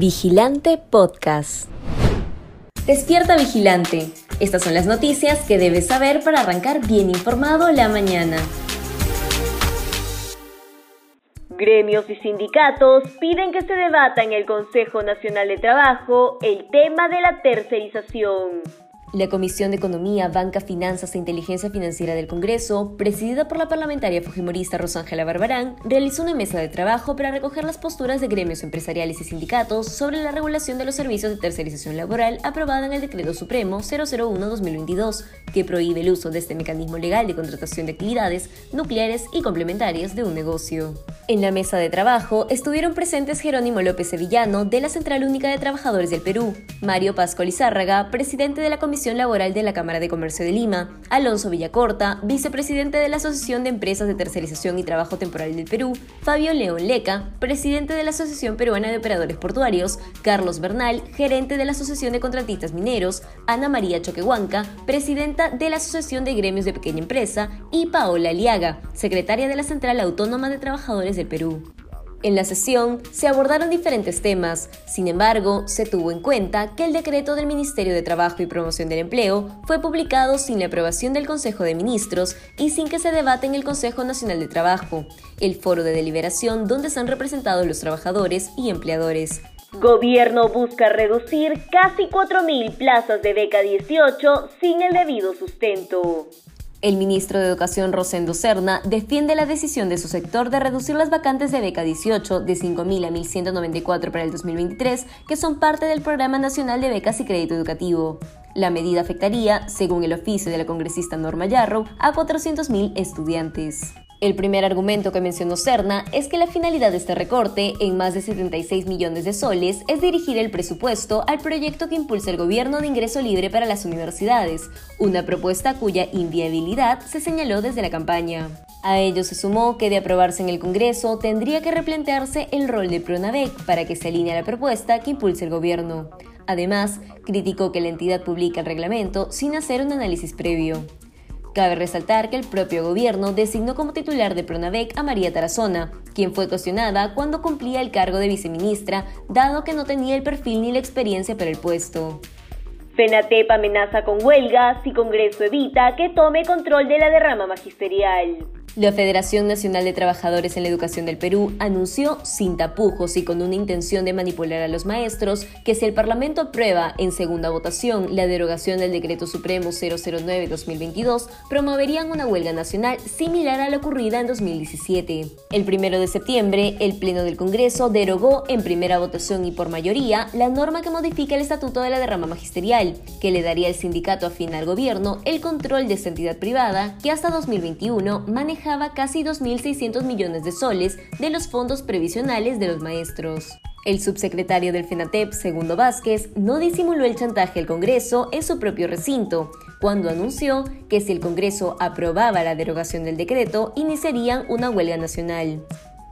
Vigilante 0.00 0.78
Podcast. 0.78 1.68
Despierta 2.86 3.36
Vigilante. 3.36 4.06
Estas 4.40 4.62
son 4.62 4.72
las 4.72 4.86
noticias 4.86 5.46
que 5.46 5.58
debes 5.58 5.88
saber 5.88 6.24
para 6.24 6.40
arrancar 6.40 6.80
bien 6.86 7.10
informado 7.10 7.70
la 7.70 7.90
mañana. 7.90 8.38
Gremios 11.50 12.08
y 12.08 12.16
sindicatos 12.16 13.02
piden 13.20 13.52
que 13.52 13.60
se 13.60 13.74
debata 13.74 14.22
en 14.22 14.32
el 14.32 14.46
Consejo 14.46 15.02
Nacional 15.02 15.48
de 15.48 15.58
Trabajo 15.58 16.38
el 16.40 16.70
tema 16.70 17.10
de 17.10 17.20
la 17.20 17.42
tercerización. 17.42 18.62
La 19.12 19.28
Comisión 19.28 19.72
de 19.72 19.76
Economía, 19.78 20.28
Banca, 20.28 20.60
Finanzas 20.60 21.16
e 21.16 21.18
Inteligencia 21.18 21.68
Financiera 21.68 22.14
del 22.14 22.28
Congreso, 22.28 22.94
presidida 22.96 23.48
por 23.48 23.58
la 23.58 23.66
parlamentaria 23.66 24.22
fujimorista 24.22 24.78
Rosángela 24.78 25.24
Barbarán, 25.24 25.74
realizó 25.84 26.22
una 26.22 26.32
mesa 26.32 26.60
de 26.60 26.68
trabajo 26.68 27.16
para 27.16 27.32
recoger 27.32 27.64
las 27.64 27.76
posturas 27.76 28.20
de 28.20 28.28
gremios 28.28 28.62
empresariales 28.62 29.20
y 29.20 29.24
sindicatos 29.24 29.88
sobre 29.88 30.22
la 30.22 30.30
regulación 30.30 30.78
de 30.78 30.84
los 30.84 30.94
servicios 30.94 31.32
de 31.32 31.38
tercerización 31.38 31.96
laboral 31.96 32.38
aprobada 32.44 32.86
en 32.86 32.92
el 32.92 33.00
Decreto 33.00 33.34
Supremo 33.34 33.80
001-2022, 33.80 35.24
que 35.52 35.64
prohíbe 35.64 36.02
el 36.02 36.12
uso 36.12 36.30
de 36.30 36.38
este 36.38 36.54
mecanismo 36.54 36.96
legal 36.96 37.26
de 37.26 37.34
contratación 37.34 37.86
de 37.86 37.92
actividades 37.92 38.48
nucleares 38.72 39.24
y 39.32 39.42
complementarias 39.42 40.14
de 40.14 40.22
un 40.22 40.36
negocio. 40.36 40.94
En 41.26 41.40
la 41.40 41.50
mesa 41.50 41.78
de 41.78 41.90
trabajo 41.90 42.46
estuvieron 42.48 42.94
presentes 42.94 43.40
Jerónimo 43.40 43.82
López 43.82 44.08
Sevillano, 44.08 44.66
de 44.66 44.80
la 44.80 44.88
Central 44.88 45.24
Única 45.24 45.48
de 45.48 45.58
Trabajadores 45.58 46.10
del 46.10 46.20
Perú, 46.20 46.54
Mario 46.80 47.16
Pascual 47.16 47.46
Lizárraga, 47.46 48.08
presidente 48.12 48.60
de 48.60 48.70
la 48.70 48.78
Comisión 48.78 48.99
Laboral 49.08 49.54
de 49.54 49.62
la 49.62 49.72
Cámara 49.72 49.98
de 49.98 50.08
Comercio 50.08 50.44
de 50.44 50.52
Lima, 50.52 51.00
Alonso 51.08 51.48
Villacorta, 51.48 52.20
vicepresidente 52.22 52.98
de 52.98 53.08
la 53.08 53.16
Asociación 53.16 53.64
de 53.64 53.70
Empresas 53.70 54.06
de 54.06 54.14
Tercerización 54.14 54.78
y 54.78 54.84
Trabajo 54.84 55.16
Temporal 55.16 55.56
del 55.56 55.64
Perú, 55.64 55.94
Fabio 56.20 56.52
León 56.52 56.86
Leca, 56.86 57.30
presidente 57.38 57.94
de 57.94 58.04
la 58.04 58.10
Asociación 58.10 58.56
Peruana 58.56 58.90
de 58.90 58.98
Operadores 58.98 59.38
Portuarios, 59.38 59.98
Carlos 60.22 60.60
Bernal, 60.60 61.02
gerente 61.14 61.56
de 61.56 61.64
la 61.64 61.72
Asociación 61.72 62.12
de 62.12 62.20
Contratistas 62.20 62.74
Mineros, 62.74 63.22
Ana 63.46 63.70
María 63.70 64.02
Choquehuanca, 64.02 64.66
presidenta 64.86 65.48
de 65.48 65.70
la 65.70 65.76
Asociación 65.76 66.24
de 66.24 66.34
Gremios 66.34 66.66
de 66.66 66.74
Pequeña 66.74 66.98
Empresa, 66.98 67.48
y 67.70 67.86
Paola 67.86 68.30
Aliaga, 68.30 68.80
secretaria 68.92 69.48
de 69.48 69.56
la 69.56 69.62
Central 69.62 69.98
Autónoma 70.00 70.50
de 70.50 70.58
Trabajadores 70.58 71.16
del 71.16 71.26
Perú. 71.26 71.62
En 72.22 72.34
la 72.34 72.44
sesión 72.44 73.00
se 73.12 73.28
abordaron 73.28 73.70
diferentes 73.70 74.20
temas, 74.20 74.68
sin 74.86 75.08
embargo, 75.08 75.66
se 75.66 75.86
tuvo 75.86 76.12
en 76.12 76.20
cuenta 76.20 76.74
que 76.76 76.84
el 76.84 76.92
decreto 76.92 77.34
del 77.34 77.46
Ministerio 77.46 77.94
de 77.94 78.02
Trabajo 78.02 78.42
y 78.42 78.46
Promoción 78.46 78.90
del 78.90 78.98
Empleo 78.98 79.48
fue 79.66 79.80
publicado 79.80 80.36
sin 80.36 80.58
la 80.58 80.66
aprobación 80.66 81.14
del 81.14 81.26
Consejo 81.26 81.64
de 81.64 81.74
Ministros 81.74 82.36
y 82.58 82.70
sin 82.70 82.88
que 82.88 82.98
se 82.98 83.10
debate 83.10 83.46
en 83.46 83.54
el 83.54 83.64
Consejo 83.64 84.04
Nacional 84.04 84.38
de 84.38 84.48
Trabajo, 84.48 85.06
el 85.40 85.54
foro 85.54 85.82
de 85.82 85.92
deliberación 85.92 86.68
donde 86.68 86.88
están 86.88 87.06
representados 87.06 87.66
los 87.66 87.80
trabajadores 87.80 88.50
y 88.58 88.68
empleadores. 88.68 89.40
Gobierno 89.72 90.50
busca 90.50 90.90
reducir 90.90 91.54
casi 91.70 92.02
4.000 92.08 92.76
plazas 92.76 93.22
de 93.22 93.32
beca 93.32 93.62
18 93.62 94.50
sin 94.60 94.82
el 94.82 94.92
debido 94.92 95.32
sustento. 95.34 96.26
El 96.82 96.96
ministro 96.96 97.38
de 97.38 97.46
Educación 97.46 97.92
Rosendo 97.92 98.32
Serna 98.32 98.80
defiende 98.86 99.34
la 99.34 99.44
decisión 99.44 99.90
de 99.90 99.98
su 99.98 100.08
sector 100.08 100.48
de 100.48 100.60
reducir 100.60 100.96
las 100.96 101.10
vacantes 101.10 101.52
de 101.52 101.60
beca 101.60 101.82
18 101.82 102.40
de 102.40 102.54
5.000 102.54 103.06
a 103.06 103.10
1.194 103.10 104.10
para 104.10 104.24
el 104.24 104.30
2023, 104.30 105.04
que 105.28 105.36
son 105.36 105.58
parte 105.58 105.84
del 105.84 106.00
Programa 106.00 106.38
Nacional 106.38 106.80
de 106.80 106.88
Becas 106.88 107.20
y 107.20 107.26
Crédito 107.26 107.54
Educativo. 107.54 108.18
La 108.54 108.70
medida 108.70 109.02
afectaría, 109.02 109.68
según 109.68 110.04
el 110.04 110.14
oficio 110.14 110.50
de 110.50 110.56
la 110.56 110.64
congresista 110.64 111.18
Norma 111.18 111.44
Yarrow, 111.44 111.84
a 111.98 112.14
400.000 112.14 112.94
estudiantes. 112.96 113.92
El 114.20 114.34
primer 114.34 114.66
argumento 114.66 115.12
que 115.12 115.22
mencionó 115.22 115.56
Cerna 115.56 116.04
es 116.12 116.28
que 116.28 116.36
la 116.36 116.46
finalidad 116.46 116.90
de 116.90 116.98
este 116.98 117.14
recorte, 117.14 117.72
en 117.80 117.96
más 117.96 118.12
de 118.12 118.20
76 118.20 118.84
millones 118.84 119.24
de 119.24 119.32
soles, 119.32 119.78
es 119.88 120.02
dirigir 120.02 120.36
el 120.36 120.50
presupuesto 120.50 121.24
al 121.26 121.38
proyecto 121.38 121.88
que 121.88 121.94
impulsa 121.94 122.30
el 122.30 122.36
gobierno 122.36 122.82
de 122.82 122.86
ingreso 122.86 123.22
libre 123.22 123.48
para 123.48 123.64
las 123.64 123.86
universidades, 123.86 124.68
una 124.98 125.24
propuesta 125.24 125.72
cuya 125.72 126.06
inviabilidad 126.12 127.00
se 127.00 127.18
señaló 127.18 127.62
desde 127.62 127.80
la 127.80 127.88
campaña. 127.88 128.50
A 128.82 128.98
ello 128.98 129.24
se 129.24 129.34
sumó 129.34 129.78
que 129.78 129.88
de 129.88 129.96
aprobarse 129.96 130.42
en 130.42 130.50
el 130.50 130.58
Congreso 130.58 131.18
tendría 131.18 131.62
que 131.62 131.70
replantearse 131.70 132.48
el 132.52 132.68
rol 132.68 132.88
de 132.88 133.00
Pronavec 133.00 133.64
para 133.64 133.86
que 133.86 133.96
se 133.96 134.08
alinee 134.08 134.32
a 134.32 134.40
la 134.40 134.44
propuesta 134.44 135.00
que 135.00 135.12
impulsa 135.12 135.46
el 135.46 135.50
gobierno. 135.50 136.10
Además, 136.46 137.00
criticó 137.24 137.72
que 137.72 137.80
la 137.80 137.88
entidad 137.88 138.22
publica 138.22 138.60
el 138.60 138.66
reglamento 138.66 139.32
sin 139.32 139.56
hacer 139.56 139.80
un 139.80 139.92
análisis 139.92 140.34
previo. 140.34 140.84
Cabe 141.54 141.74
resaltar 141.74 142.30
que 142.30 142.36
el 142.36 142.46
propio 142.46 142.84
gobierno 142.84 143.32
designó 143.32 143.74
como 143.74 143.92
titular 143.92 144.34
de 144.34 144.44
Pronavec 144.44 144.96
a 144.96 145.02
María 145.02 145.32
Tarazona, 145.32 145.90
quien 146.14 146.32
fue 146.32 146.48
cuestionada 146.48 147.14
cuando 147.14 147.42
cumplía 147.42 147.80
el 147.80 147.90
cargo 147.90 148.18
de 148.18 148.28
viceministra, 148.28 149.06
dado 149.28 149.64
que 149.64 149.72
no 149.72 149.84
tenía 149.84 150.14
el 150.14 150.22
perfil 150.22 150.62
ni 150.62 150.72
la 150.72 150.78
experiencia 150.78 151.36
para 151.36 151.50
el 151.50 151.58
puesto. 151.58 152.20
FENATEP 152.94 153.50
amenaza 153.50 154.04
con 154.04 154.24
huelga 154.24 154.80
si 154.84 154.92
Congreso 154.92 155.44
evita 155.44 155.96
que 155.96 156.10
tome 156.10 156.44
control 156.44 156.86
de 156.86 156.98
la 156.98 157.10
derrama 157.10 157.46
magisterial. 157.46 158.46
La 158.76 158.92
Federación 158.92 159.48
Nacional 159.48 159.84
de 159.84 159.92
Trabajadores 159.92 160.56
en 160.56 160.62
la 160.62 160.68
Educación 160.68 161.04
del 161.04 161.18
Perú 161.18 161.52
anunció 161.58 162.18
sin 162.22 162.56
tapujos 162.56 163.16
y 163.16 163.24
con 163.24 163.42
una 163.42 163.56
intención 163.56 164.04
de 164.04 164.12
manipular 164.12 164.62
a 164.62 164.68
los 164.68 164.86
maestros 164.86 165.48
que 165.64 165.74
si 165.74 165.86
el 165.86 165.92
Parlamento 165.92 166.40
aprueba 166.40 166.94
en 166.96 167.10
segunda 167.10 167.50
votación 167.50 168.14
la 168.14 168.28
derogación 168.28 168.78
del 168.78 168.92
Decreto 168.92 169.26
Supremo 169.26 169.70
009-2022, 169.70 171.26
promoverían 171.48 172.12
una 172.12 172.28
huelga 172.28 172.52
nacional 172.52 172.98
similar 173.00 173.60
a 173.60 173.70
la 173.70 173.78
ocurrida 173.78 174.20
en 174.20 174.28
2017. 174.28 175.26
El 175.50 175.64
primero 175.64 175.98
de 175.98 176.06
septiembre, 176.06 176.76
el 176.78 176.96
Pleno 176.96 177.24
del 177.24 177.36
Congreso 177.36 177.88
derogó 177.88 178.44
en 178.46 178.62
primera 178.62 179.00
votación 179.00 179.44
y 179.46 179.50
por 179.50 179.68
mayoría 179.68 180.28
la 180.32 180.48
norma 180.48 180.80
que 180.80 180.90
modifica 180.90 181.34
el 181.34 181.42
Estatuto 181.42 181.80
de 181.80 181.90
la 181.90 181.98
Derrama 181.98 182.28
Magisterial, 182.28 182.94
que 183.20 183.32
le 183.32 183.42
daría 183.42 183.66
al 183.66 183.74
sindicato 183.74 184.26
afín 184.26 184.54
al 184.54 184.64
gobierno 184.64 185.18
el 185.24 185.40
control 185.40 185.88
de 185.88 185.94
esta 185.94 186.08
entidad 186.08 186.36
privada 186.36 186.96
que 187.02 187.10
hasta 187.10 187.30
2021 187.30 188.20
maneja 188.28 188.59
casi 188.94 189.24
2.600 189.24 190.02
millones 190.02 190.44
de 190.44 190.52
soles 190.52 190.98
de 191.18 191.30
los 191.30 191.48
fondos 191.48 191.82
previsionales 191.82 192.58
de 192.58 192.68
los 192.68 192.80
maestros. 192.80 193.48
El 193.86 194.00
subsecretario 194.00 194.72
del 194.72 194.84
FENATEP, 194.84 195.32
Segundo 195.32 195.74
Vázquez, 195.74 196.30
no 196.36 196.58
disimuló 196.58 197.04
el 197.04 197.16
chantaje 197.16 197.60
al 197.60 197.66
Congreso 197.66 198.28
en 198.32 198.42
su 198.42 198.58
propio 198.58 198.86
recinto, 198.88 199.50
cuando 199.80 200.10
anunció 200.10 200.64
que 200.90 201.00
si 201.00 201.12
el 201.12 201.20
Congreso 201.20 201.76
aprobaba 201.80 202.44
la 202.44 202.54
derogación 202.54 203.04
del 203.04 203.16
decreto, 203.16 203.72
iniciarían 203.76 204.44
una 204.50 204.68
huelga 204.68 204.98
nacional. 204.98 205.64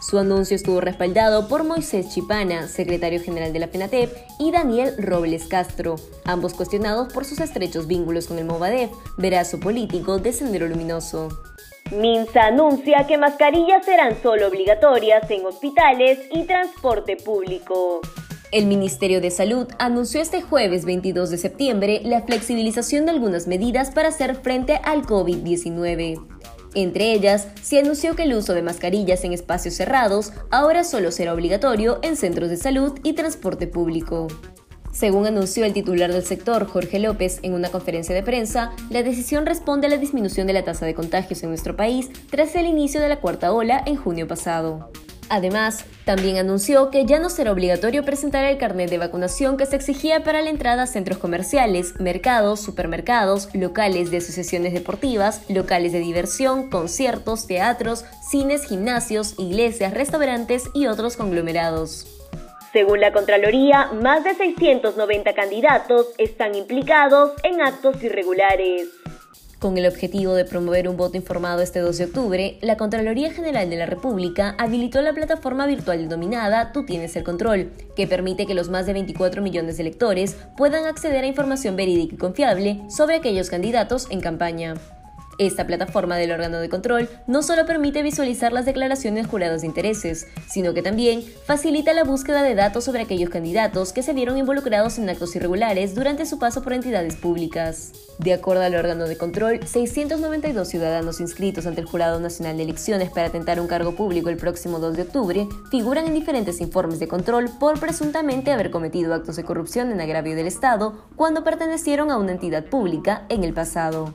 Su 0.00 0.18
anuncio 0.18 0.56
estuvo 0.56 0.80
respaldado 0.80 1.46
por 1.46 1.62
Moisés 1.62 2.08
Chipana, 2.08 2.66
secretario 2.66 3.22
general 3.22 3.52
de 3.52 3.60
la 3.60 3.68
FENATEP, 3.68 4.10
y 4.40 4.50
Daniel 4.50 4.96
Robles 4.98 5.44
Castro, 5.46 5.94
ambos 6.24 6.54
cuestionados 6.54 7.12
por 7.12 7.24
sus 7.24 7.38
estrechos 7.38 7.86
vínculos 7.86 8.26
con 8.26 8.38
el 8.38 8.44
Movadef, 8.44 8.90
verazo 9.16 9.60
político 9.60 10.18
de 10.18 10.32
Sendero 10.32 10.66
Luminoso. 10.66 11.28
Minsa 11.92 12.46
anuncia 12.46 13.06
que 13.06 13.18
mascarillas 13.18 13.84
serán 13.84 14.16
solo 14.22 14.48
obligatorias 14.48 15.30
en 15.30 15.44
hospitales 15.44 16.20
y 16.32 16.44
transporte 16.44 17.16
público. 17.16 18.00
El 18.50 18.64
Ministerio 18.64 19.20
de 19.20 19.30
Salud 19.30 19.68
anunció 19.78 20.22
este 20.22 20.40
jueves 20.40 20.86
22 20.86 21.28
de 21.30 21.36
septiembre 21.36 22.00
la 22.02 22.22
flexibilización 22.22 23.04
de 23.04 23.10
algunas 23.10 23.46
medidas 23.46 23.90
para 23.90 24.08
hacer 24.08 24.36
frente 24.36 24.80
al 24.84 25.02
COVID-19. 25.02 26.26
Entre 26.74 27.12
ellas, 27.12 27.48
se 27.60 27.80
anunció 27.80 28.16
que 28.16 28.22
el 28.22 28.34
uso 28.34 28.54
de 28.54 28.62
mascarillas 28.62 29.22
en 29.24 29.34
espacios 29.34 29.74
cerrados 29.74 30.32
ahora 30.50 30.84
solo 30.84 31.10
será 31.10 31.34
obligatorio 31.34 31.98
en 32.02 32.16
centros 32.16 32.48
de 32.48 32.56
salud 32.56 32.98
y 33.02 33.12
transporte 33.12 33.66
público. 33.66 34.28
Según 34.92 35.26
anunció 35.26 35.64
el 35.64 35.72
titular 35.72 36.12
del 36.12 36.24
sector, 36.24 36.66
Jorge 36.66 36.98
López, 36.98 37.40
en 37.42 37.54
una 37.54 37.70
conferencia 37.70 38.14
de 38.14 38.22
prensa, 38.22 38.72
la 38.90 39.02
decisión 39.02 39.46
responde 39.46 39.86
a 39.86 39.90
la 39.90 39.96
disminución 39.96 40.46
de 40.46 40.52
la 40.52 40.64
tasa 40.64 40.84
de 40.84 40.94
contagios 40.94 41.42
en 41.42 41.48
nuestro 41.48 41.74
país 41.76 42.10
tras 42.30 42.54
el 42.54 42.66
inicio 42.66 43.00
de 43.00 43.08
la 43.08 43.16
cuarta 43.16 43.52
ola 43.52 43.82
en 43.86 43.96
junio 43.96 44.28
pasado. 44.28 44.90
Además, 45.30 45.86
también 46.04 46.36
anunció 46.36 46.90
que 46.90 47.06
ya 47.06 47.18
no 47.18 47.30
será 47.30 47.52
obligatorio 47.52 48.04
presentar 48.04 48.44
el 48.44 48.58
carnet 48.58 48.90
de 48.90 48.98
vacunación 48.98 49.56
que 49.56 49.64
se 49.64 49.76
exigía 49.76 50.22
para 50.24 50.42
la 50.42 50.50
entrada 50.50 50.82
a 50.82 50.86
centros 50.86 51.16
comerciales, 51.16 51.98
mercados, 51.98 52.60
supermercados, 52.60 53.48
locales 53.54 54.10
de 54.10 54.18
asociaciones 54.18 54.74
deportivas, 54.74 55.40
locales 55.48 55.92
de 55.92 56.00
diversión, 56.00 56.68
conciertos, 56.68 57.46
teatros, 57.46 58.04
cines, 58.30 58.66
gimnasios, 58.66 59.34
iglesias, 59.38 59.94
restaurantes 59.94 60.64
y 60.74 60.86
otros 60.86 61.16
conglomerados. 61.16 62.21
Según 62.72 63.00
la 63.00 63.12
Contraloría, 63.12 63.90
más 63.92 64.24
de 64.24 64.34
690 64.34 65.34
candidatos 65.34 66.06
están 66.16 66.54
implicados 66.54 67.32
en 67.42 67.60
actos 67.60 68.02
irregulares. 68.02 68.88
Con 69.58 69.76
el 69.76 69.86
objetivo 69.86 70.34
de 70.34 70.46
promover 70.46 70.88
un 70.88 70.96
voto 70.96 71.18
informado 71.18 71.60
este 71.60 71.80
2 71.80 71.98
de 71.98 72.04
octubre, 72.06 72.58
la 72.62 72.78
Contraloría 72.78 73.30
General 73.30 73.68
de 73.68 73.76
la 73.76 73.84
República 73.84 74.56
habilitó 74.58 75.02
la 75.02 75.12
plataforma 75.12 75.66
virtual 75.66 76.08
denominada 76.08 76.72
Tú 76.72 76.86
tienes 76.86 77.14
el 77.14 77.24
control, 77.24 77.70
que 77.94 78.06
permite 78.06 78.46
que 78.46 78.54
los 78.54 78.70
más 78.70 78.86
de 78.86 78.94
24 78.94 79.42
millones 79.42 79.76
de 79.76 79.82
electores 79.82 80.38
puedan 80.56 80.86
acceder 80.86 81.24
a 81.24 81.28
información 81.28 81.76
verídica 81.76 82.14
y 82.14 82.18
confiable 82.18 82.80
sobre 82.88 83.16
aquellos 83.16 83.50
candidatos 83.50 84.10
en 84.10 84.22
campaña. 84.22 84.74
Esta 85.38 85.66
plataforma 85.66 86.16
del 86.16 86.32
órgano 86.32 86.58
de 86.58 86.68
control 86.68 87.08
no 87.26 87.42
solo 87.42 87.64
permite 87.64 88.02
visualizar 88.02 88.52
las 88.52 88.66
declaraciones 88.66 89.26
jurados 89.26 89.62
de 89.62 89.66
intereses, 89.66 90.26
sino 90.48 90.74
que 90.74 90.82
también 90.82 91.24
facilita 91.46 91.94
la 91.94 92.04
búsqueda 92.04 92.42
de 92.42 92.54
datos 92.54 92.84
sobre 92.84 93.02
aquellos 93.02 93.30
candidatos 93.30 93.92
que 93.92 94.02
se 94.02 94.12
vieron 94.12 94.36
involucrados 94.36 94.98
en 94.98 95.08
actos 95.08 95.34
irregulares 95.34 95.94
durante 95.94 96.26
su 96.26 96.38
paso 96.38 96.62
por 96.62 96.74
entidades 96.74 97.16
públicas. 97.16 97.92
De 98.18 98.34
acuerdo 98.34 98.62
al 98.62 98.74
órgano 98.74 99.04
de 99.04 99.16
control, 99.16 99.66
692 99.66 100.68
ciudadanos 100.68 101.20
inscritos 101.20 101.66
ante 101.66 101.80
el 101.80 101.86
Jurado 101.86 102.20
Nacional 102.20 102.56
de 102.58 102.64
Elecciones 102.64 103.10
para 103.10 103.28
atentar 103.28 103.58
un 103.58 103.66
cargo 103.66 103.96
público 103.96 104.28
el 104.28 104.36
próximo 104.36 104.78
2 104.78 104.96
de 104.96 105.02
octubre 105.02 105.48
figuran 105.70 106.06
en 106.06 106.14
diferentes 106.14 106.60
informes 106.60 106.98
de 106.98 107.08
control 107.08 107.50
por 107.58 107.80
presuntamente 107.80 108.52
haber 108.52 108.70
cometido 108.70 109.14
actos 109.14 109.36
de 109.36 109.44
corrupción 109.44 109.90
en 109.90 110.00
agravio 110.00 110.36
del 110.36 110.46
Estado 110.46 111.06
cuando 111.16 111.42
pertenecieron 111.42 112.10
a 112.10 112.18
una 112.18 112.32
entidad 112.32 112.66
pública 112.66 113.24
en 113.28 113.44
el 113.44 113.54
pasado. 113.54 114.14